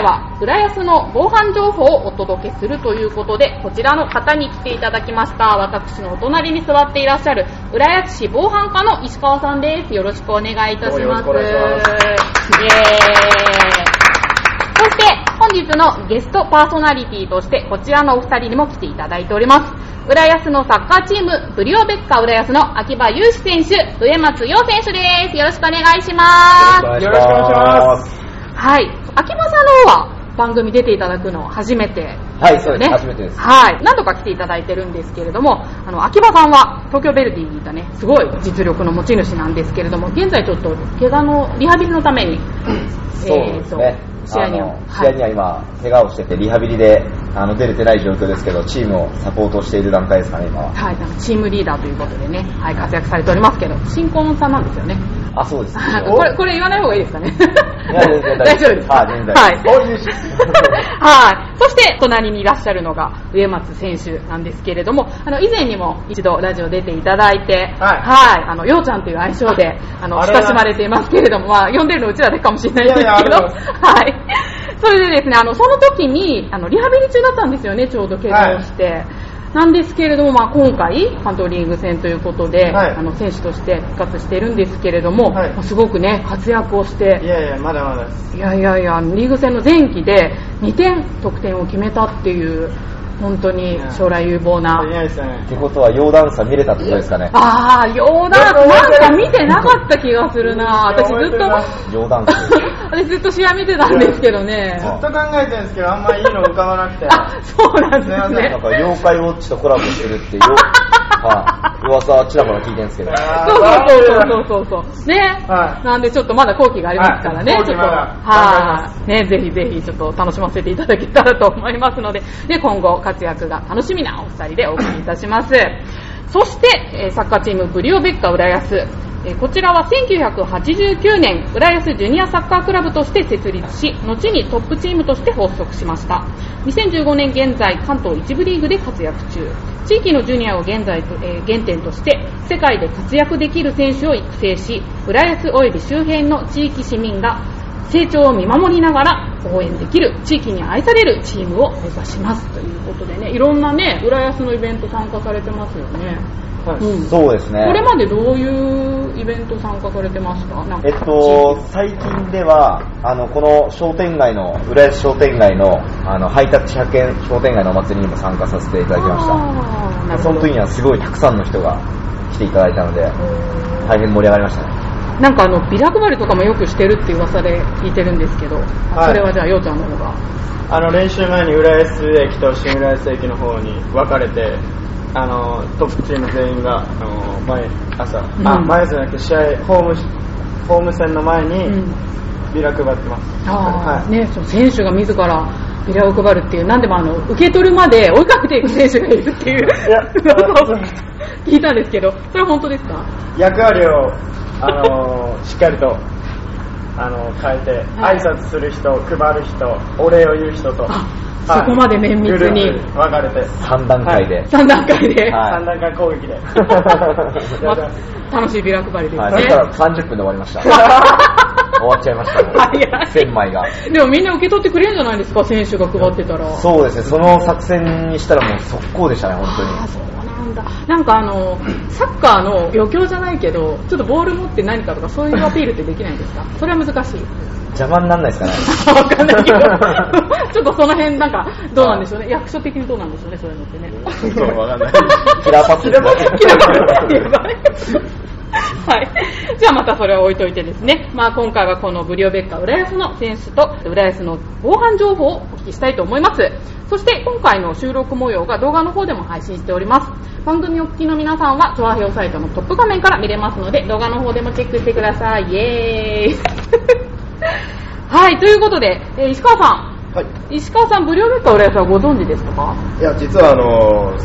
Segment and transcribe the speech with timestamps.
[0.00, 5.56] 回は浦安の防犯情報をお届けするということで、こちらの方に来ていただきました。
[5.58, 9.94] 私のお隣に座っていらっしゃる浦安市防犯課の石川さんです。
[9.94, 11.00] よろしくお願いいたします。
[11.00, 11.40] イエーイ
[14.80, 15.04] そして
[15.38, 19.90] 本日のゲストパーソナリティとしてこちらのお二人にも来ていただいております。
[20.08, 24.98] 浦安のサッカーチーム、ブリオベッカ浦安の秋葉祐志選手、上松陽選手で
[25.30, 25.36] す。
[25.36, 26.24] よろしくお願いしま
[26.80, 27.04] す。
[27.04, 28.19] よろしくお願いします。
[28.60, 28.90] はい。
[29.14, 32.90] 秋葉さんの方は番組出ていただくの初めて、はい、そうです。
[32.90, 33.40] 初めてです。
[33.40, 33.82] はい。
[33.82, 42.38] 何度か来ていただいてるんですけれども、あの、秋葉さんは東京ベルディにいたね、すごい実力の持ち主なんですけれども、現在ちょっと怪我のリハビリのために、
[43.16, 43.98] そうですね。
[43.98, 47.02] えーと試合には試合には今、怪我をしてて、リハビリで
[47.34, 50.72] あの出れてない状況ですけど、チームをサポートしている段階ですかね、今は。
[50.72, 54.96] はい、チームリーダーということでね、はい、活躍されておりますけど、新婚さんなんですよね。
[55.34, 55.78] あ、そうです。
[56.08, 57.32] これ、これ言わない方がいいですかね。
[58.38, 58.88] 大丈夫です。
[59.34, 59.40] か？
[59.40, 59.56] はい。
[61.00, 61.56] はい。
[61.56, 67.94] そして、隣にいらっしゃるのが、上松選手なんですけれども、あの、以前にも一度ラジオ出ていただいて、は
[68.40, 68.44] い。
[68.46, 73.50] あの、ようちゃんという愛称で、あの、親しまれていますけれども、まあ、呼んでるのうちらだけかもしれないですけど、は
[74.02, 74.14] い。
[74.78, 79.04] それでですね、あの、その時に、あの、リハビリ中だったんですよね、ちょうど怪我をして。
[79.54, 88.08] なんですけれども、まあ、今回、関東リーグ戦ということで、はいあの選手として復活しているんですけれども、はいまあすごくね、活躍をしてい、やいや、まだまだ。
[88.34, 92.70] いやいやいや、リーグ戦の前期で2点得点を決めたっていう、
[93.20, 94.82] 本当に将来有望な。
[94.82, 95.48] っ。
[95.48, 97.30] てことは、陽段差見れたってことですかね。
[97.34, 100.88] ああ、ようだ、なんか見てなかった気がするな。
[100.88, 102.32] 私ずっと、陽段差。
[102.90, 104.86] 私ずっと試合見てたんですけどねず。
[104.86, 107.06] っと考えてるんですけど、あんまいいの浮かばなくて。
[107.08, 108.60] あ、そうなんですねなん。
[108.60, 110.42] か、妖怪ウォッチとコラボしてるっていう、
[111.22, 113.12] はい、噂はちらほら聞いてるんですけど。
[113.12, 115.06] あそうそうそうそうそうそう。
[115.06, 117.52] ね、はいなんでちょっとまだ後期がありますからね。
[117.52, 119.10] はいちょっと、はい。
[119.10, 125.54] ね、ぜひぜひちょっと楽しませていただけたらと思いますので、ね、今後活躍が楽しみなお二人でお送りいたします。
[126.28, 129.09] そして、えーサッカーチームブリオベッカ浦安。
[129.22, 136.26] えこちらは1989年、浦安ジュニアサッカークラブとして設立し、後にトップチームとして発足しました。
[136.64, 139.52] 2015年現在、関東一部リーグで活躍中。
[139.84, 147.59] 地域のジュニアを現在、えー原点として、世界で活躍できる選手を育成し、浦安及び周辺の地域市民が
[147.90, 152.46] 成長を見守りながら応援できる地域に愛されるチームを目指します。
[152.48, 156.18] ということでねいろんなね浦安のイベント参加されてますよね、
[156.64, 156.84] はい。
[156.84, 157.64] うん、そうですね。
[157.64, 160.88] これまでどういうイベント参加されてましたなんか。
[160.88, 170.18] えっと、最近では、あの、この商店街の、浦安商店街の、あの、ハイタッチ100円商店街のお祭りにも参加させていただきました。
[170.18, 171.78] その時にはすごいたくさんの人が
[172.32, 173.02] 来ていただいたので、
[173.88, 174.89] 大変盛り上がりましたね。
[175.20, 179.08] なんかあのビラ配りとかもよくしてるっていう噂で聞いてるんですけど、はい。
[179.08, 180.14] それはじゃあようちゃんの方が。
[180.72, 184.56] あの、練習前に浦安駅と新浦安駅の方に分かれて、
[185.14, 188.66] あの、トップチーム全員が、あの、前、朝、あ、うん。
[188.66, 189.94] 前じゃなくて試合、ホーム、
[190.68, 191.94] ホーム戦の前にうん。
[192.54, 193.48] ビラ配ってます。
[193.48, 194.02] あはい。
[194.04, 195.48] ーね、その選手が自ら
[195.86, 200.02] ビラを配るっていう、なんでもあの受け取るまで追いかけていく選手がいるっていう、や
[200.64, 200.80] そう
[201.46, 203.04] 聞いたんですけど、それは本当ですか？
[203.38, 204.12] 役割を、
[204.60, 205.96] あのしっかりと、
[206.96, 211.06] あの変えて、はい挨拶する人、配る人、お礼を言う人と、あ
[211.46, 214.44] そこまで綿密に分かれて、3段階で。
[214.46, 216.38] 3段階で、はい三段階攻撃で。
[217.66, 217.74] ま
[218.30, 219.22] 楽しいビラ配りですね。
[219.22, 220.60] はい、そしたら30分で終わりました。
[220.62, 222.60] 終わっちゃいました。
[222.68, 223.64] 早い1000枚が。
[223.92, 226.44] でもみんな受け取ってくれるんじゃないですか、選手が配ってたら。
[226.50, 230.09] そうですね、その作戦にしたらもう速攻でしたね、本当に。
[230.54, 230.70] なんだ。
[230.86, 231.58] なんかあの、
[231.90, 236.44] サッカーの余興じゃないけど、ちょっとボール持って何かとかそういうアピールってできないんですか？
[236.58, 237.20] それは難しい。
[237.70, 238.46] 邪魔にならないですか
[238.94, 239.00] ね？
[239.00, 239.58] わかんないけど、
[240.52, 242.28] ちょっとその辺なんかどうなんでしょうね。
[242.28, 243.92] 役所的にどうなんでしょうね、そういうのってね。
[244.34, 244.92] そう、わかんない。
[245.44, 245.82] キラーパス。
[245.82, 246.38] キラパスって
[247.10, 247.56] 言えばね
[248.86, 249.08] はい。
[249.58, 251.10] じゃあまたそれは置いといてですね。
[251.14, 256.42] まあ今回はこのブリオベッカ浦安の選手と浦安の防犯情報をお聞きしたいと思います。
[256.88, 260.10] そして今回の収録模様が動画の方でも配信しております。
[260.44, 265.44] 番組お聞きの皆さんは、調和表サイトのトップ画面から見れますので、動画の方でもチェックしてください。
[265.50, 266.36] イエーイ
[268.08, 270.16] はい、ということで、えー石川さん。
[270.16, 270.26] はい。
[270.56, 272.74] 石川さん、ブリオベッカ浦安はご存知でしたか？
[272.98, 274.18] いや、実はあの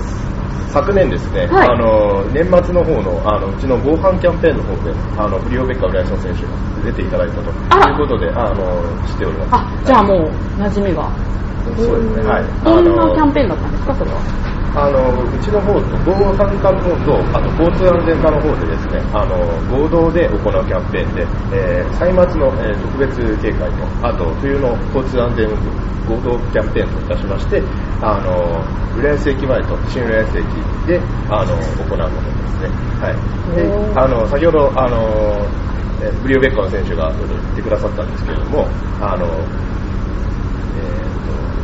[0.69, 6.49] 昨年ですね、はいあの年末の方のあのうちの防犯キャンペーンの方で、あのブリオベッカ浦安の選手が
[6.83, 9.49] 出ていただいたということで、あの知っております。
[9.55, 10.29] あ、じゃあもう、
[10.59, 11.09] 馴染みが。
[11.65, 12.43] そうですね、はい。
[12.63, 14.17] どんなキャンペーンだったんですか、それは。
[14.75, 19.39] あのうちの方と防犯課の方とあと交通安全課の方でですねあの
[19.71, 21.21] 合同で行うキャンペーンで、
[21.55, 27.61] えー歳末の、えー特別警戒とあと冬の交通安全合同キャンペーンといたしまして
[28.01, 28.61] あの
[28.99, 30.43] 浦安駅前と新浦安駅
[30.87, 30.99] で
[31.29, 32.09] あの行うもの
[32.43, 32.69] ですね。
[32.99, 33.15] はい、
[33.55, 33.63] で
[33.99, 34.97] あの先ほどあの
[36.03, 38.67] えーブリオベッカの選手が言ってくださったんですけれども
[38.99, 39.25] あの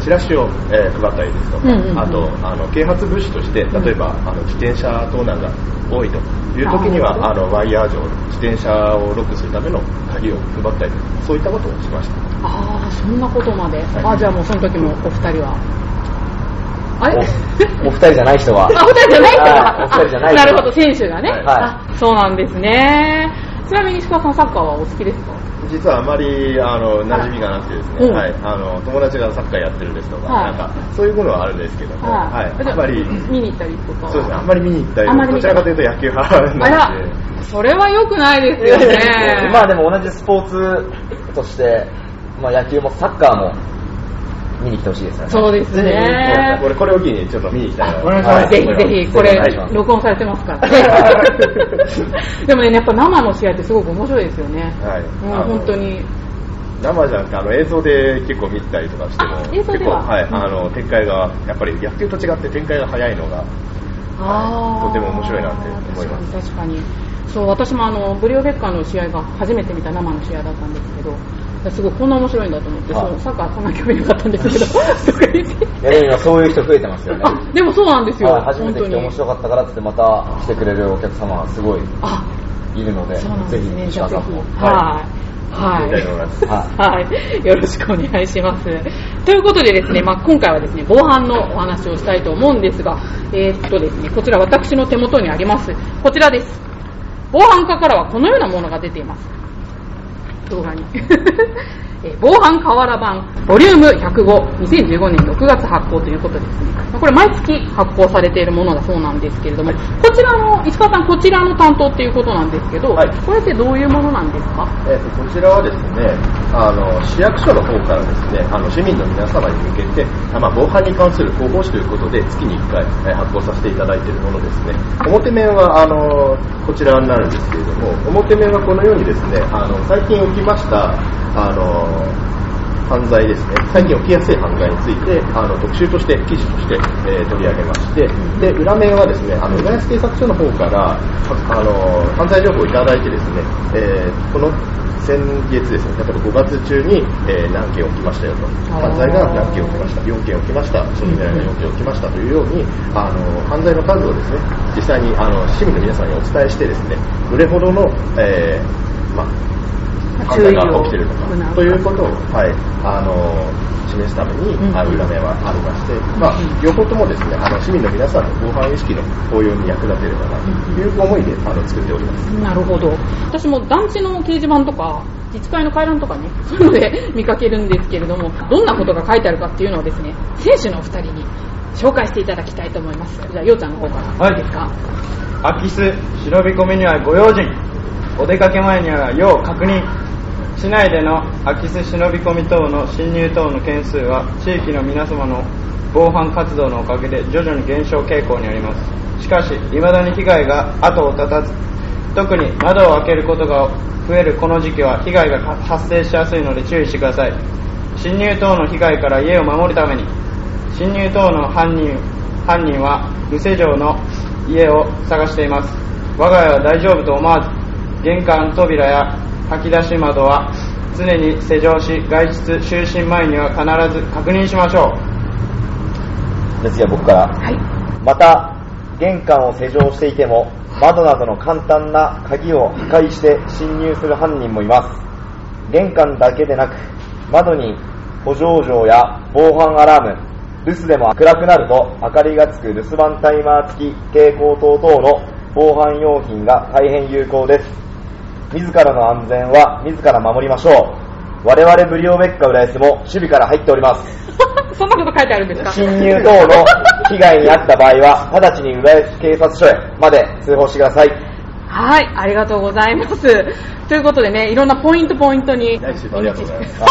[0.04, 2.00] チラシを、えー配ったりですとか、うんうんうん。
[2.00, 5.50] あとあの啓発物資として例えば、あの自転車盗難が
[5.90, 6.18] 多いと
[6.58, 8.00] いう時にはあのワイヤー上
[8.32, 9.80] 自転車をロックするための
[10.12, 10.92] 鍵を配ったり
[11.26, 12.16] そういったことをしました。
[12.48, 15.56] ああそんなことまで、あじゃあもうその時もお二人は。
[17.02, 17.18] あれ？
[17.84, 18.66] お お二人じゃない人は。
[18.66, 19.78] あ、お二人じゃない人は。
[19.80, 21.30] お二人じゃないなるほど、選手がね。
[21.32, 21.42] はい。
[21.46, 23.32] あ、そうなんですね。
[23.68, 25.34] ちなみに石川さん、サッカーはお好きですか？
[25.70, 28.14] 実はあまりあの馴染みがなくてですね、うん。
[28.14, 30.46] はい、あの友達がサッカーやってるですとか、はい。
[30.46, 32.72] なんかそういうものはあるんですけども、はい。
[32.72, 34.12] あまり見に行ったりとかは？
[34.12, 39.50] そうですね、あんまり見に行ったりどちらかというと野球派なので、あら、それは良くないですよね。
[39.54, 41.86] まあでも同じスポーツとして、
[42.42, 43.54] まあ野球もサッカーも
[44.64, 45.30] 見に来てほしいですよね。
[45.32, 46.60] そうですね。
[46.62, 48.00] これこれを機にちょっと見に行きたいな。
[48.00, 48.24] とお願い。
[48.24, 49.42] しますぜひぜひ、これ
[49.74, 50.70] 録音されてますから。
[50.70, 50.78] ね。
[52.48, 54.74] でもね、やっぱ生の試合ってすごく面白いですよね。
[54.84, 55.26] はい。
[55.26, 56.02] もう本当に。
[56.82, 59.98] 生じゃなくてあの映像で結構見たりとかしてもあ映像では？
[59.98, 60.24] 結構、はい。
[60.24, 60.36] うん。
[60.36, 63.44] あの展開がやっぱり野球と違って展開が早いのが
[64.20, 64.88] あー。
[64.88, 66.32] とても面白いなって思います。
[66.32, 66.82] 確かに確かに。
[67.28, 71.14] そう私もあのブリオベッカーの試合が初めて見た生の試合だったんですけど
[71.70, 77.24] すごいこんな面白いんだと思って、はいそうサッカーそんな興味なかったんですけどとか言っていやでも今そういう人増えてますよね。
[77.26, 80.04] あでもそうなんですよ、はい初めて来て面白かったからってまた
[80.44, 82.26] 来てくれるお客様がすごいあ
[82.76, 84.42] いるので、ぜひですね石川さんも。
[84.56, 85.22] はい
[85.52, 85.92] はい
[86.48, 87.02] は
[87.42, 88.64] い、よろしくお願いします。
[89.26, 92.98] ということでですね、まあ、今回はですね、防犯のお話をしたいと思うんですが、
[93.34, 95.74] えーっとですね、こちら私の手元にあります。
[96.02, 96.62] こちらです。
[97.34, 99.41] 防犯課からはこのようなものが出ています。
[100.52, 100.86] 動画に。
[102.04, 106.72] えー防犯瓦版ボリューム105、2015年6月発行ということですね。
[106.92, 113.10] まあこれ毎月発行されているものだそうなんですけれども、こちらの、石川さん、こちらの担当っていうことなんですけど、はい。
[113.26, 114.68] これってどういうものなんですか？
[114.88, 116.10] えーとこちらはですね
[116.54, 124.74] あの市役所の方からですねあの市民の皆様に向けて、あまあ、防犯に関する広報誌ということで月に1回、えー発行させていただいているものですね。
[125.08, 130.94] 表面はあのこちらになるんですけれども表面はこのようにですねあの最近起きました
[131.34, 131.88] あの
[132.92, 136.76] 犯罪ですね、最近起きやすい犯罪について、あの特集として、記事として、
[137.08, 138.04] えー取り上げまして、
[138.42, 141.72] で、裏面はですね、あの、浦安警察署の方から、あの、
[142.20, 143.40] 犯罪情報をいただいてですね、
[143.76, 144.52] えーこの
[145.02, 145.18] 先
[145.50, 147.00] 月ですね、例えば5月中に、
[147.32, 148.46] えー何件起きましたよと、
[148.76, 152.10] 犯罪が何件起きました、4件起きました、その狙いが4件起きました。
[152.12, 154.40] というように、あの、犯罪の数をですね、
[154.76, 156.98] 実際に、あの、市民の皆さんにお伝えしてですね、
[157.32, 157.88] どれほどの、
[158.20, 159.28] えーまあ、
[160.26, 162.52] 犯罪が起きてるのかということを、はい、
[162.84, 163.52] あの
[163.92, 169.02] 示すために、うんあ裏面はありまして、まあ、両方ともですねあの市民の皆さんの防犯意識の
[169.36, 172.26] 応用に役立てればなという思いであの作っております。
[172.40, 172.88] なるほど。
[173.28, 175.04] 私も団地の掲示板とか、
[175.34, 181.26] 自治会の回覧とかね、 そういうので見かけるんですけれども、どんなことが書いてあるかっていうのをですね、選手のお二人に
[181.76, 183.20] 紹介していただきたいと思います。
[183.32, 184.26] じゃあ、ようちゃんの方から。
[184.26, 184.70] はいいいですか？
[185.44, 185.82] 空き巣
[186.24, 187.52] 忍び込みにはご用心
[188.20, 189.82] お出かけ前には要確認
[190.62, 195.42] 市内での空き巣忍び込み等の侵入等の件数は地域の皆様の
[195.92, 198.70] 防犯活動のおかげで徐々に減少傾向にありま
[199.18, 199.24] す。
[199.24, 201.52] しかし未だに被害が後を絶たず
[202.14, 203.74] 特に窓を開けることが
[204.08, 207.34] 増えるこの時期は被害が発生しやすいので注意してください。
[207.98, 210.06] 侵入等の被害から家を守るために
[210.78, 211.98] 侵入等の犯人
[212.46, 213.98] 犯人は無施錠の
[214.48, 215.76] 家を探しています。
[216.20, 217.50] 我が家は大丈夫と思わず
[218.04, 219.21] 玄関扉や
[219.52, 220.50] 吐き出し窓は
[220.98, 225.12] 常に施錠し外出就寝前には必ず確認しましょう
[226.62, 227.28] じゃあ次は僕から。
[227.28, 227.58] はい。
[228.06, 228.56] また、
[229.00, 235.02] 玄関を施錠していても、窓などの簡単な鍵を破壊して侵入する犯人もいます。
[235.72, 236.76] 玄関だけでなく、
[237.32, 237.76] 窓に
[238.24, 240.16] 補助錠や防犯アラーム、
[240.68, 245.20] 留守でも暗くなると明かりがつく留守番タイマー付き蛍光灯等の
[245.56, 247.81] 防犯用品が大変有効です。
[248.54, 250.72] 自らの安全は自ら守りましょ
[251.44, 251.48] う。
[251.48, 254.28] 我々ブリオベッカ浦安も守備から入っております。
[254.76, 255.72] そんなこと書いてあるんですか？
[255.72, 256.66] 侵入等の
[257.10, 261.10] 被害に遭った場合は、直ちに浦安警察署へまで通報してください。
[261.68, 263.46] はい、ありがとうございます。
[263.88, 265.80] ということでね、いろんなポイントポイントに。
[265.80, 266.82] ナイスありがとうございます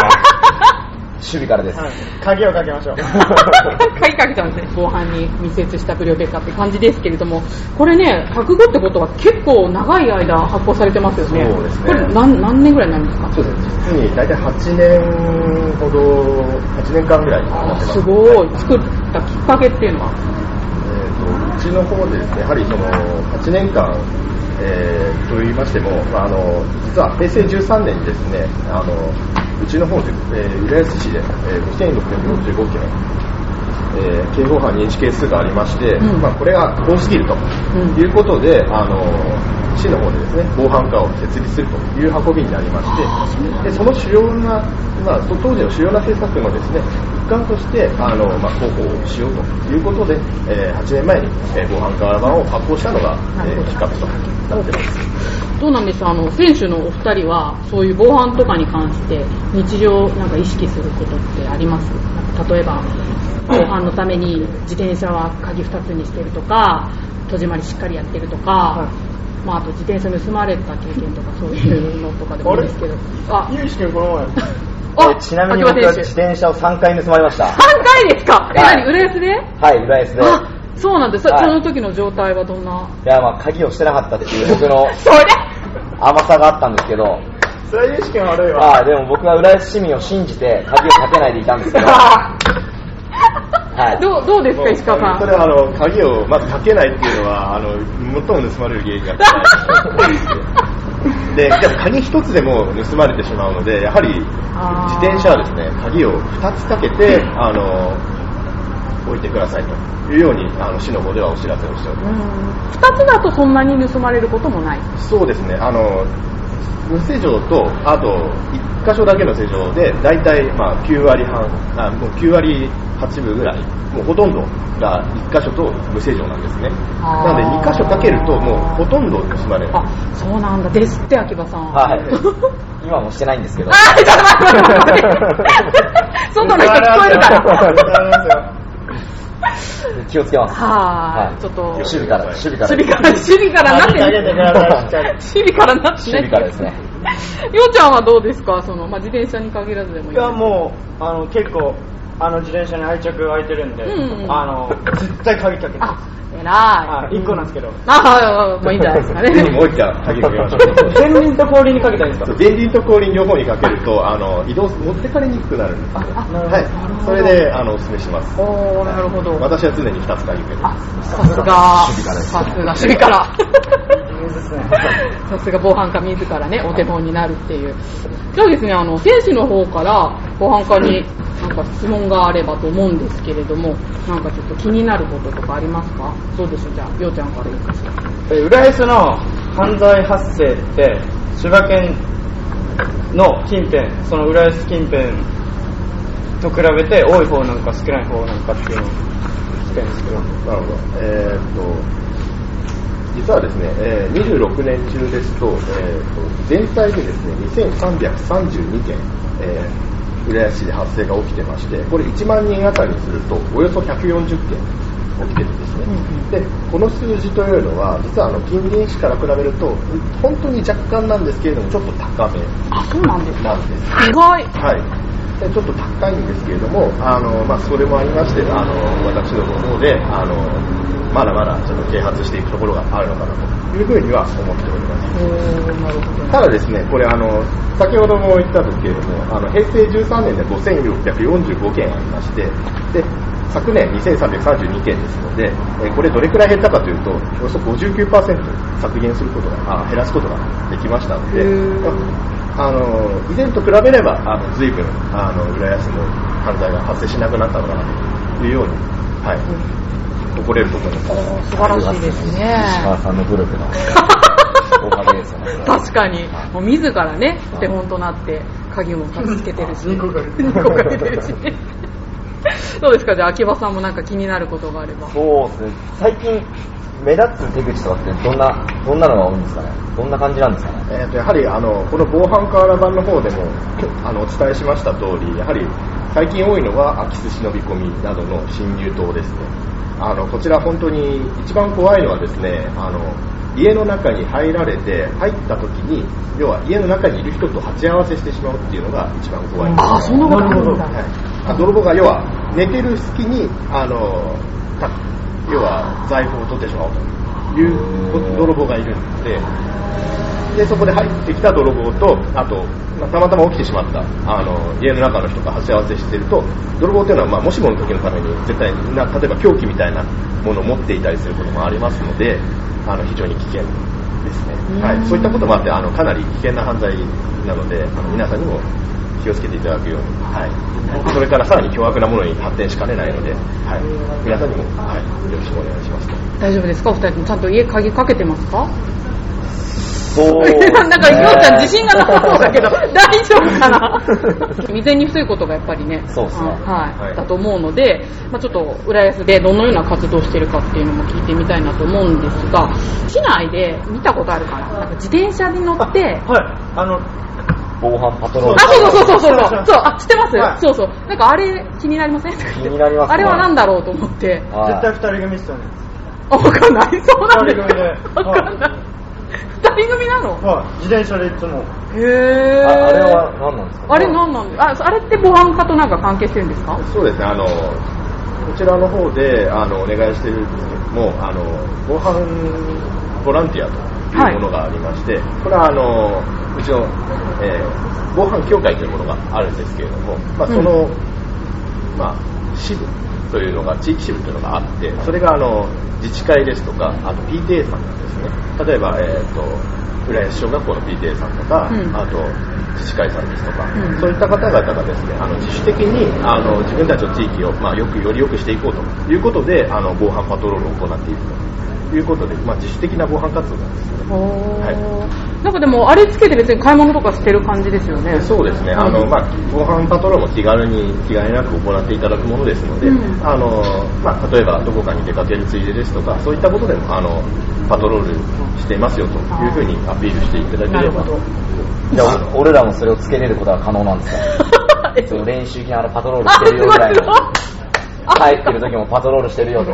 [1.21, 1.79] 守備からです。
[1.79, 1.91] はい
[2.25, 2.97] 鍵をかけましょう。
[4.01, 4.69] 鍵かけたんですね。
[4.75, 7.43] 防犯に密接したブリオベッカって感じですけれども、
[7.77, 11.51] これね、105ってことは結構長い間発行されてますよね。
[11.51, 13.29] そうですねこれ何何年ぐらいになるんですか？
[13.33, 13.61] そうですね。
[13.93, 17.93] 実に大体8年ほど、8年間ぐらいになってます。
[17.95, 18.51] すごい。
[18.57, 18.79] 作っ
[19.13, 20.11] たきっかけっていうのは？
[20.93, 22.79] えーとうちの方でですね、やはりその
[23.39, 23.95] 8年間、
[24.63, 28.93] えーと言いましても、まあ、あの実は平成13年にですね、あの
[29.63, 32.81] うちの方で、えー浦安市で、えー5645件、
[33.97, 36.21] えー警報犯認知件数がありまして、うん。
[36.23, 37.35] まあ、これが多すぎると
[37.75, 38.01] うん。
[38.01, 38.97] いうことで、あの
[39.81, 44.61] 市の方でですね防犯課を設立するという運びになりましてでその主要な、
[45.05, 46.81] まあ、当時の主要な政策のですね
[47.27, 50.15] 一環としてあの、まあ、広報をしようということで、
[50.51, 55.61] えー8年前に、えー防犯課版を発行したのが、えーきっかけとなってます。
[55.61, 59.23] どうなんでしょうあの選手のお二人はそういう防犯とかに関して
[59.53, 61.93] 日常なんか意識することってあります？
[62.51, 62.83] 例えば
[63.47, 66.91] 防犯のために自転車は鍵2つにしてるとか
[67.31, 68.89] 戸締まりしっかりやってるとか、
[69.45, 72.95] まあ、あと自転車盗まれた経験とかそういうのとかでもいいんですけど。
[73.29, 74.27] あゆうし君この前。
[75.21, 77.47] ちなみに僕は自転車を3回盗まれました。
[77.47, 78.53] 3回ですか？
[78.55, 78.77] えはい。
[78.77, 79.27] 何浦安で？
[79.61, 80.23] はい、浦安で。
[80.77, 81.45] そうなんです、はい。
[81.45, 82.89] その時の状態はどんな？
[83.05, 85.17] や、まあ、鍵をしてなかったっていう僕のそれ？
[86.01, 87.21] 甘さがあったんですけど、
[87.71, 88.59] それはゆうし君悪いわ。
[88.59, 91.87] まあ、でも僕は浦安市民を信じて鍵をかけないでいたんですけど、
[93.77, 94.01] はい。
[94.01, 95.21] どうどうですか石川さん？
[95.21, 99.17] それはあの鍵をまずかけないっていうのはあの最も盗まれる原因が。
[101.35, 107.97] ででも鍵一つでも盗まれてしまうのでやはり自転車はですね鍵を2つかけてあの
[109.07, 112.15] 置いてくださいというようにあの市の方ではお知らせをしておりま
[112.73, 112.79] す。
[112.79, 114.79] 2つだとそんなに盗まれることもない。
[114.97, 116.05] そうですね、あの
[116.91, 118.31] 無施錠と、あと
[118.85, 121.45] 1箇所だけの施錠で、大体まあ9割半、
[121.77, 122.69] あもう9割
[123.01, 123.59] 8分ぐらい、
[123.95, 124.41] もうほとんど
[124.79, 126.69] が1箇所と無施錠なんですね。
[127.01, 129.77] なので2箇所かけると、もうほとんど盗まれる。
[129.77, 132.01] あそうなんだですって秋葉さんはい。
[132.87, 133.71] 今もしてないんですけど。
[133.71, 135.03] あちょっと待って
[136.33, 137.51] 外の人聞こえるから
[140.09, 140.61] 気をつけます。
[140.61, 142.71] はいちょっと守備から、守備から。
[142.71, 144.13] 守備から守備からなって守
[145.23, 146.73] 備からなって守備からですね。
[147.53, 151.75] ようちゃんはどうですかその、まあ、自転車に限らずでもいいいやもうあの結構
[152.21, 155.97] あの自転車に愛着が湧いてるんで、うんうんあの絶対鍵かけてあ
[156.33, 160.93] 偉いあ1個なんですけどああもういいんじゃないですかね もう一回鍵かけましょう。
[160.95, 162.39] 前輪と後輪にかけたらいいんですか？
[162.39, 166.05] 前輪と後輪両方にかけると、あの移動持ってかれにくくなるんですね。
[166.15, 166.67] あなるほどはい。
[167.05, 168.41] それであのお勧めします。
[168.41, 168.45] お
[168.81, 171.17] おなるほど私は常に2つ鍵かけてあます。
[171.17, 171.45] さすが
[172.45, 173.27] さすが守備から
[174.23, 174.65] 水ですね
[175.31, 177.75] さすが防犯課自らね、お手本になるっていう。
[178.35, 181.05] じゃあですね、あの、選手の方から防犯課に
[181.41, 183.75] なんか質問があればと思うんですけれども、
[184.09, 186.13] なんかちょっと気になることとかありますか？
[186.37, 188.37] どうでしょうじゃあ、ようちゃんからいいかしら。
[188.37, 189.17] 浦安の
[189.57, 191.01] 犯罪発生って
[191.37, 191.97] 千葉県
[193.15, 195.03] の近辺その浦安近辺
[196.41, 200.79] と比べて多い方なんか少ない方なんかっていうのを聞きたいんですけどなるほど。
[201.01, 201.63] えーっと、
[203.17, 207.35] 実はですね、えー26年中ですと、えーと全体でですね、
[207.67, 208.97] 2332件、
[209.41, 209.91] えー
[210.31, 214.59] 浦安市で発生が起きてまして、これ1万人あたりにすると、およそ140件
[215.21, 215.87] 起きてるんですね。
[216.31, 219.75] で、この数字というのは、実はあの近隣市から比べると、
[220.23, 222.41] 本当に若干なんですけれども、ちょっと高め
[223.07, 224.11] なんですかなんです。
[224.11, 224.45] 意外。
[224.45, 225.11] はい。
[225.41, 228.75] でちょっと高いんですけれども、あの、まあ、それもありまして、あの、
[229.07, 230.37] 私どもの方で、あの、
[231.13, 233.35] まだまだちょっと啓発していくところがあるのかな
[233.73, 236.31] というふうには思っております。
[236.31, 237.43] ただですね、これあの、
[237.79, 242.47] 先ほども言ったんですけれども、あの、平成13年で5645件ありまして、
[242.95, 243.03] で、
[243.51, 245.51] 昨年2332件ですので、
[245.83, 250.37] えーこれどれくらい減ったかというと、およそ59%削減することが、あ減らすことが
[250.71, 251.43] できましたので
[252.57, 256.05] あの、以前と比べれば、あの、随分、あの、浦安の
[256.45, 257.85] 犯罪が発生しなくなったのかな
[258.39, 258.75] というように、
[259.25, 259.39] はい、
[260.37, 260.99] 誇れると思いま
[261.45, 261.51] す。
[261.51, 262.65] 素晴らしいですね。
[262.69, 263.67] 石川さんの努力の
[264.87, 265.35] おかげです。
[265.67, 268.43] 確かに、もう自らね、手本となって、
[268.75, 271.53] 鍵も2つつけてるし、2個かけてる2個かけてるしね。
[272.81, 273.15] どうですか？
[273.15, 275.09] じゃあ、秋葉さんもなんか気になることがあれば。
[275.09, 275.73] そうですね。
[275.99, 276.43] 最近、
[277.05, 279.69] 目立つ手口とかってどんな、どんなのが多いんですかね？
[279.97, 280.79] どんな感じなんですかね？
[280.93, 283.43] えーとやはりあのこの防犯カーラ版の方でも
[284.05, 285.67] あのお伝えしました通り、やはり
[286.15, 289.39] 最近多いのは空き巣忍び込みなどの侵入等ですね。
[290.01, 292.99] あのこちら本当に一番怖いのはですね、あの
[293.57, 296.05] 家の中に入られて入った時に
[296.39, 299.73] 要は家の中にいる人と鉢合わせしてしまうっていうのが一番怖い。
[299.77, 300.85] ああそんなことあるんだ。
[300.85, 301.05] はい。
[301.45, 302.25] あ泥棒が要は
[302.57, 304.35] 寝てる隙にあの
[304.81, 304.89] た
[305.53, 306.93] 要は財布を取ってしまおう
[307.53, 309.37] という泥棒がいるんで
[310.57, 312.65] でそこで入ってきた泥棒とあと、
[313.01, 314.01] まあたまたま起きてしまった。
[314.29, 316.45] あの家の中の人が鉢合わせしてると
[316.79, 320.05] 泥棒っていうのは、まあ、もしもの時のために絶対な例えば凶器みたいな
[320.45, 322.39] ものを持っていたりすることもありますので
[322.87, 326.93] あの非常に危険ですね、はい、そういったこともあってあのかなり危険な犯罪
[327.47, 328.61] なのであの皆さんにも
[329.23, 333.33] 気をつけていただくように、はい、それからさらに凶悪なものに発展しかねないので、
[333.69, 336.09] はい、皆さんにも、はい、よろしくお願いします
[336.41, 336.91] 大丈夫ですか？
[336.91, 338.65] お二人ともちゃんと家鍵かけてますか？
[340.15, 340.53] そうね。
[340.71, 344.01] なんか、ようちゃん自信がなさそうだけど、 大丈夫かな？
[344.67, 346.51] 未然に防ぐことがやっぱりね、そうですね。
[346.67, 347.17] あはい、はい。
[347.17, 352.69] だと思うので、まあ、ちょっと浦安でどのような活動をしているかっていうのも聞いてみたいなと思うんですが、
[353.09, 354.67] 市内で見たことあるかな？
[354.81, 356.21] なんか自転車に乗って、はい。
[356.77, 356.99] あの
[357.83, 358.61] 防犯パトローあ、ル。
[358.61, 359.49] そうそうそうそう。
[359.49, 360.55] そう、そう、あ、知ってます、はい。
[360.59, 360.89] そうそう。
[361.09, 362.33] なんかあれ気になりません？
[362.33, 363.15] 気気になりますね。
[363.15, 364.43] あれは何だろうと思って。
[364.53, 364.67] はい。
[364.73, 365.65] 絶対二人組っすよね。
[366.31, 367.03] あ、わかんない。
[367.03, 367.57] そうなんです。
[367.57, 367.97] 二人組で。
[368.17, 368.71] わかんない。
[369.77, 370.35] 二人組なの？
[370.43, 370.67] はい。
[370.85, 371.59] 自転車でいつも
[371.95, 372.67] へー。
[372.67, 373.87] ああれは何なんですか？
[373.95, 376.79] あれ何なんあ、あれって防犯課となんか関係してるんですか？
[376.93, 377.51] そうですね、あの、こ
[378.57, 381.43] ちらの方で、あの、お願いしてるんですけども、あの、
[381.89, 382.15] 防犯
[383.25, 383.77] ボランティアと
[384.17, 386.21] いうものがありまして、これは、あの、
[386.57, 386.79] うちの、
[387.45, 390.89] えー防犯協会というものがあるんですけれども、まあ、その、
[391.97, 392.15] まあ、
[392.61, 392.87] 支部
[393.33, 395.67] というのが、地域支部というのがあって、それが、あの、
[396.03, 398.65] 自治会ですとか、あと PTA さんですね。
[398.65, 399.43] 例えば、えっ、と、
[400.11, 402.19] 浦安小学校の PTA さんとか、うんあと
[402.75, 411.21] 自治会さんですとか、うんそういった方々がですねあの自主的にあの自分たちの地域を、まあ、よくより良くしていこうということであの防犯パトロールを行っている
[411.91, 414.05] ということで、まあ、自主的な防犯活動なんですよね。
[414.65, 418.21] はなんかでも、あれつけて別に買い物とかしてる感じですよね。
[418.21, 423.63] そうですね、あのまあ、防犯パトロールも気軽に気兼ねなく行っていただくものですので、うんあの
[424.05, 427.23] まあ、例えばどこかに出かけるついでですとかそういったことでもあの
[427.69, 428.15] パトロール
[428.61, 431.05] していますよというふうにアピールしていただければ。
[431.95, 434.45] じゃあ、俺らもそれをつけれることは可能なんですか？
[435.09, 437.01] その練習機のあのパトロールしてるよぐらいの。
[438.17, 439.73] 帰ってる時もパトロールしてるよと。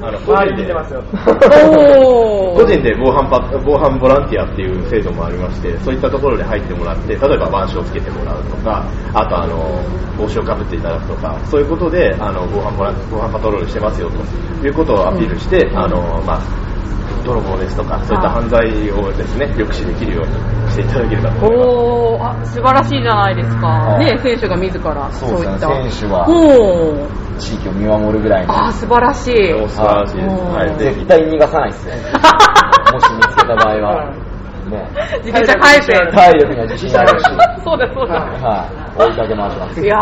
[0.00, 0.56] あの個周人で。
[0.56, 1.04] り見てますよ。
[1.12, 2.54] おー。
[2.54, 9.82] 個人で防犯パ防犯ボランティアっていう制度もありましてそういったところで入ってもらって例えば板書をつけてもらうとかあとあの
[10.16, 16.63] 帽子をかぶっていただくとかそういうことであの防犯ボラン防犯パトロールしてますよということをアピールして、あのまあ
[17.24, 21.30] 泥棒ですとかそういった犯罪をですね抑止できるようにしていただければ。
[21.32, 24.04] と思いますおーあ素晴らしいじゃないですか、はい。
[24.04, 25.52] ね選手が自らそうですね。
[25.52, 25.68] いった。
[25.90, 26.26] 選手は
[27.38, 28.54] 地域を見守るぐらいの。
[28.54, 29.68] あー素晴らしい。
[29.68, 31.94] 素晴らしいです、絶対逃がさないですよ。
[32.92, 34.23] もし見つけた場合は。
[34.70, 34.88] ね。
[35.24, 37.24] 自転車返せ体力には自信あるし。
[37.64, 39.08] そうだそうだ、はい。
[39.08, 39.80] 追いかけ回します。
[39.80, 39.96] いや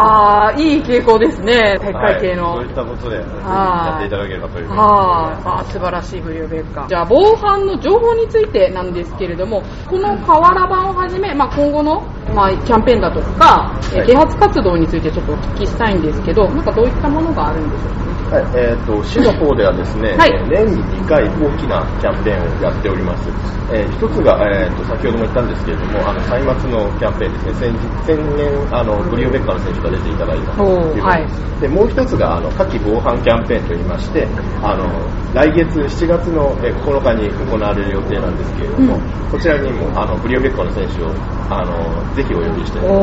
[0.57, 1.79] ーいい傾向ですね。
[1.81, 12.03] 体育会系の、はい、そういったことでやっていただければというふうにはい、あ素晴らしいブリオベッカじゃあ防犯の情報についてなんですけれどもこの瓦版をはじめ、まあ、今後の、
[12.35, 13.73] まあ、キャンペーンだとか、
[14.07, 18.07] 啓発活動についてちょっとお聞きしたいんですけどなんかどういったものがあるんでしょうか？
[18.07, 20.33] ねはい、えっ、と、市の方ではですね、はい。
[20.33, 23.29] えー年に2回大きなキャンペーンをやっております。
[23.69, 27.77] えー一つが、えーと、先ほども言ったんですけれども、あの、歳末のキャンペーンですね、
[28.09, 31.29] 先先年、あの、ブリオベッカーの選手が出ていただいたというはい。
[31.61, 34.27] で、もう一つが、あの、夏季防犯キャンペーンといいまして、
[34.65, 34.89] あの、
[35.37, 39.01] 来月7月のえー9日に行われる予定なんですけれども、うん。
[39.29, 41.13] こちらにも、あの、ブリオベッカーの選手を、
[41.53, 42.97] あの、ぜひお呼びしてですね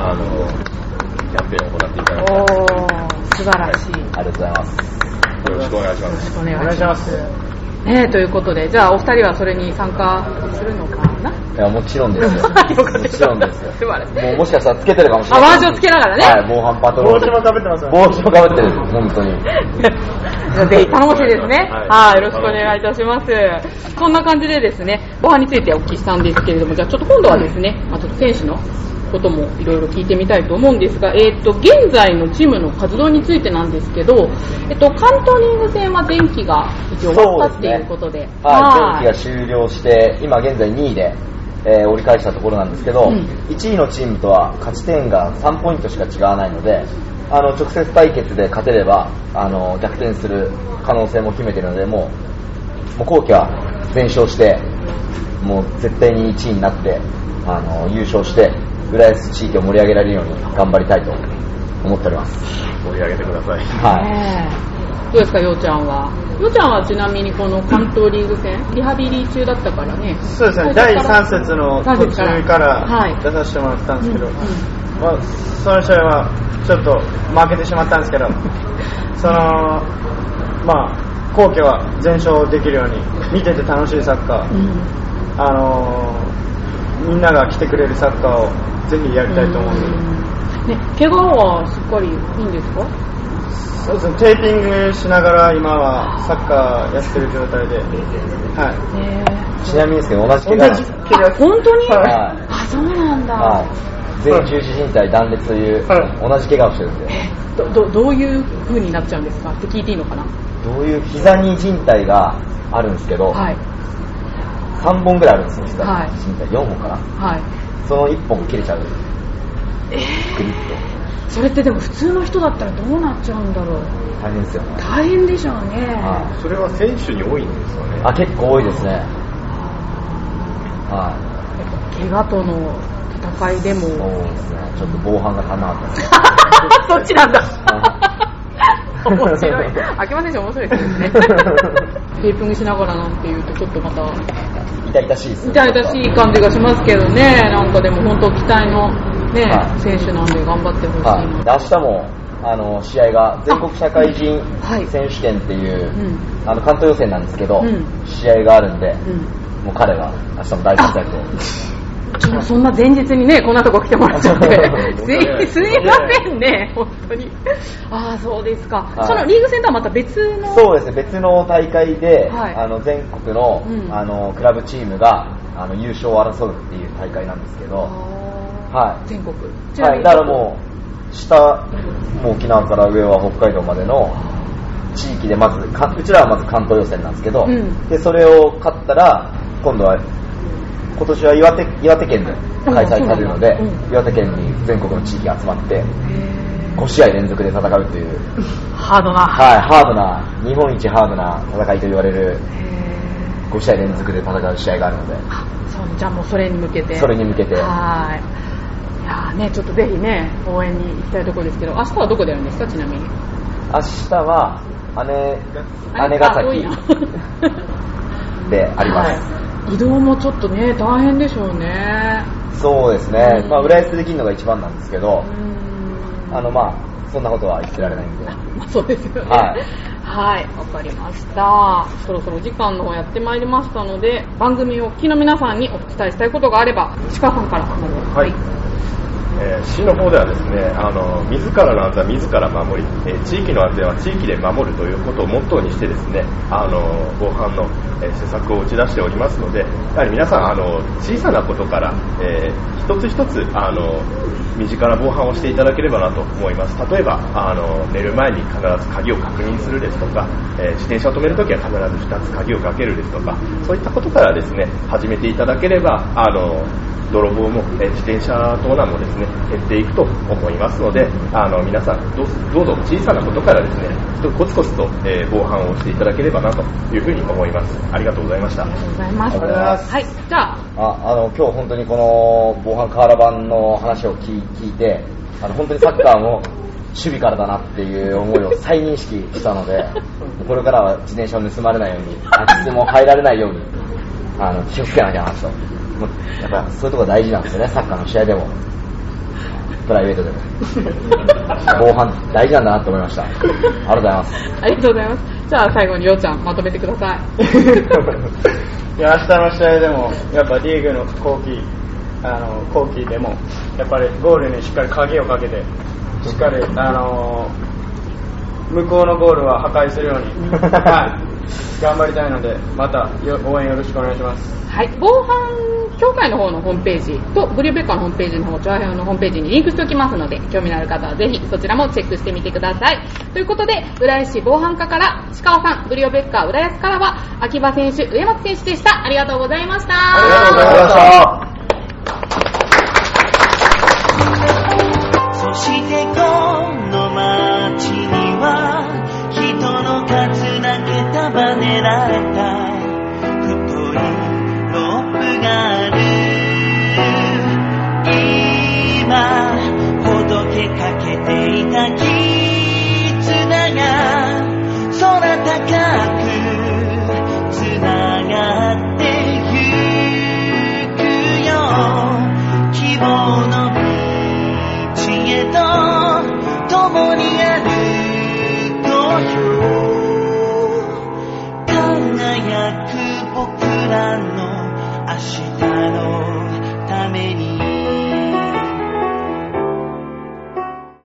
[0.00, 0.24] あの、
[1.28, 4.76] キャンペーンを行っていただきたいおー素晴らしい、ありがとうございます。
[5.50, 6.12] よろしくお願いします。
[6.12, 7.16] よろしくお願いしますす
[7.84, 10.24] ねということでじゃあお二人はそれに参加
[10.54, 11.30] するのかな？
[11.30, 12.42] いや、もちろんですよ。
[12.46, 13.88] よもちろんですよ。
[14.22, 15.48] もうもしかしたらつけてるかもしれない。
[15.48, 17.20] あバージョンつけながらねはい、防犯パトロール。
[17.20, 19.42] 帽子も食べてますよね帽子もかぶってる、本当に。
[20.70, 21.68] ぜひ頼もしいですね。
[21.72, 23.26] ははいい、よろしくお願いいたします。
[23.98, 28.56] こんな感じでですね、防犯についてお聞きしたんですけれども、じゃあちょっと今度はですね、まあ、ちょっと選手の
[29.12, 34.28] こともいろいろ聞いてみたいと思うんですが、えっ、と、現在のチームの活動についてなんですけど、
[34.68, 41.14] えっと、関東リーグ戦は前期が一応終わったっていうことで、はい、前期が終了して、今現在2位で、
[41.64, 43.18] えー折り返したところなんですけど、うん。
[43.48, 46.84] 1位のチームとは勝ち点が3ポイントしか違わないので、
[47.30, 50.50] あの直接対決で勝てればあの逆転する
[50.82, 52.32] 可能性も秘めているので、もう
[52.98, 53.48] もう後期は
[53.94, 54.58] 全勝して、
[55.42, 57.00] もう絶対に1位になって
[57.46, 58.50] あの優勝して、
[58.92, 61.10] 浦安地域を盛り上げられるように頑張りたいと
[61.84, 62.44] 思っております。
[62.84, 63.58] 盛り上げてください。
[63.58, 64.72] はい
[65.12, 66.08] どうですか、ようちゃんは？
[66.40, 70.16] ようちゃんはちなみにこの関東リーグ戦、リハビリ中だったからね。
[70.22, 74.38] そうですね、第3節の途中かはいら出させてもらってたんですけど、うんうん
[75.00, 76.30] まあ、その試合は
[76.64, 78.26] ちょっと負けてしまったんですけど、
[79.16, 79.34] その、
[80.64, 80.96] まあ、
[81.36, 82.96] 後期は全勝できるように、
[83.32, 84.46] 見てて楽しいサッカー、
[85.36, 86.32] あのー
[87.06, 91.16] みんなが来てくれるサッカーをぜひやりたいと思うんで、ね、怪我
[91.60, 92.86] はしっかりいいんですか？
[93.82, 98.96] そうですね、テーピングしながら今はサッカーやってる状態で、はい。
[99.00, 99.24] ね
[99.64, 100.96] ちなみにですけど、同じ怪我なんですよ。
[100.98, 103.34] あ本当に、はいあ、そうなんだ。
[103.34, 103.66] はい。
[104.22, 105.98] 前十字靭帯断裂というはい
[106.30, 107.08] 同じ怪我をしてるんで、
[107.56, 109.50] どどどういう風になっちゃうんですか？
[109.50, 110.24] って聞いていいのかな？
[110.64, 112.38] どういう膝に靭帯が
[112.70, 113.56] あるんですけど、はい。
[114.82, 116.44] 3本ぐらいあるんですよ、膝にはい靭帯。
[116.56, 116.96] 4本かな。
[117.26, 117.42] はい。
[117.86, 118.80] その1本切れちゃう。
[118.80, 118.86] グ
[120.44, 120.92] リッ
[121.28, 123.80] それってでも普通の人だったらどうなっちゃうんだろう。
[123.80, 123.86] と。
[124.22, 124.76] 大変ですよね。
[124.78, 125.86] 大変でしょうね。
[125.96, 128.00] はそれは選手に多いんですよねい。
[128.04, 128.90] あ、結構多いですね。
[130.90, 131.16] は
[131.98, 132.76] 怪我との
[133.38, 133.74] 戦いでい。
[133.74, 134.22] そうも。
[134.28, 134.58] ですね。
[134.76, 136.92] ちょっと防犯が足んなかった。
[136.94, 137.40] そっちなんだ。
[139.10, 139.66] 面白い。
[139.98, 141.10] 秋葉選手面白いですね。
[142.22, 144.02] テーピングしながらなんていうとちょっとまた
[144.90, 145.52] 痛々しいですね。
[145.52, 147.40] 痛々しい感じがしますけどね。
[147.50, 148.88] なんかでも本当期待の
[149.32, 151.10] ね、はい選手なんで頑張ってほしいな。
[151.12, 151.26] はい。
[151.44, 152.06] で明日も、
[152.44, 159.64] あの、試合が全国社会人はい選手権っていう、うんあの、関東予選なんですけど、うん試合があるんで、うん。
[159.64, 161.20] もう彼が明日も大活躍を。
[162.42, 164.48] そんな前日にね、こんなとこ来てもらっちゃって、
[165.46, 167.30] すいませんね、本当に。
[167.90, 168.82] ああ、そうですか。
[168.96, 169.06] はい。
[169.06, 170.54] そのリーグ戦とはまた別の？
[170.54, 172.54] そうですね、別の大会で、はい。
[172.54, 173.92] あの全国の,、うん。
[173.92, 177.76] あのクラブチームがあの優勝を争うっていう大会なんですけど、
[178.72, 179.08] はい。
[179.08, 179.34] 全国？
[179.78, 180.04] はい、に？
[180.04, 180.56] だからも
[181.10, 181.66] う、下、
[182.22, 184.14] もう沖縄から上は北海道までの
[184.94, 187.88] 地域でまず、かうちらはまず関東予選なんですけど、うん。
[187.88, 189.32] でそれを勝ったら、
[189.62, 189.98] 今度は、
[190.96, 192.32] 今年は岩手岩手県で
[192.64, 193.58] 開催されるので、
[193.90, 195.82] 岩手県に全国の地域が集まって、
[196.76, 198.18] 5試合連続で戦うという、
[198.74, 199.26] ハードな。
[199.26, 202.38] はい、ハードな、日本一ハードな戦いと言われる
[203.50, 206.94] 5試合連続で戦う試合があるので、あそうじゃあもうそれに向けて。
[206.94, 209.02] それに向けて、はい。
[209.02, 213.04] いやーね、ちょっとぜひね、応援に行きたいところですけど、明日はどこでやるんですか、ちなみに。
[213.72, 214.60] 明日は
[215.06, 215.38] 姉、
[216.08, 216.62] 姉ヶ崎
[218.50, 219.32] であります。
[219.32, 222.24] はい移動もちょっとね、大変でしょうね。
[222.54, 228.24] そうですねう、んまあ、浦安でできるのが一番なんですけどう、んあの、まあ、そんなことは言ってられないんで。
[228.56, 229.30] まあそうですよね。
[229.30, 229.62] はい。
[230.02, 231.86] はい、わかりました。
[232.06, 238.34] そろそろお時間の方やってまいりましたので、番組をお聞きの皆さんにお伝えしたいことがあれば、鹿さんからはい
[239.42, 246.78] えー市の方ではですねあの自らの安全は自ら守り、えー地域の安全は地域で守るということをモットーにしてですねあの
[247.18, 247.66] 防犯の、
[248.04, 249.66] えー施策を打ち出しておりますのでや
[249.98, 251.90] はり皆さんあの小さなことから、
[252.22, 254.02] えー一つ一つあの
[254.58, 256.76] 身近な防犯をしていただければなと思います。
[256.90, 260.28] 例えばあの寝る前に必ず鍵を確認するですとか、
[260.58, 261.78] え自転車を止めるときは必ず
[262.12, 266.66] 2つ鍵をかけるですとかそういったことからですね始めていただければあの
[267.12, 276.62] 泥棒も、え自転車盗難もですね減っていくと思いますのであの皆さんどうどうぞ小さなことからですねコツコツと、えー防犯をしていただければなと
[276.94, 277.78] いうふうに思います。
[277.92, 278.64] ありがとうございました。
[278.64, 279.90] ありがとうございます。
[279.90, 285.02] はい、じゃあ、ああの今日本当にこの防犯カーラバンの話を聞い聞いて
[285.42, 286.40] あの本当にサッカーも
[286.90, 289.84] 守備からだなっていう思いを再認識したので
[290.46, 293.60] これからは自転車を盗まれないように空き巣も入られないように
[294.38, 295.48] あの気をつけなきゃなと。
[296.40, 298.46] やっぱそういうところ大事なんですよねサッカーの試合でも
[299.86, 300.36] プライベートでも
[301.80, 305.32] 防犯大事なんだなと思いましたありがとうございますありがとうございます。
[305.52, 307.42] じゃあ最後にようちゃん、まとめてください。
[308.96, 311.60] いや明日の試合でもやっぱリーグの後期
[312.22, 313.34] あの後期でも
[313.76, 315.62] やっぱりゴールにしっかり鍵をかけて
[316.22, 317.50] しっかりあの
[318.70, 321.31] 向こうのゴールは破壊するように、はい、
[321.80, 333.06] 頑張りたいのでまたよ応援よろしくお願いしますはい、防犯協会の方のホームページとブリューベッカーのホームページの方、チョアヘオのホームページにリンクしておきますので、興味のある方はぜひそちらもチェックしてみてください。
[333.32, 339.04] ということで、浦安市防犯課から、鹿尾さん、ブリューベッカー浦安からは、秋葉選手、上松選手でした。
[339.04, 339.94] ありがとうございました。
[339.94, 341.51] ありがとうございました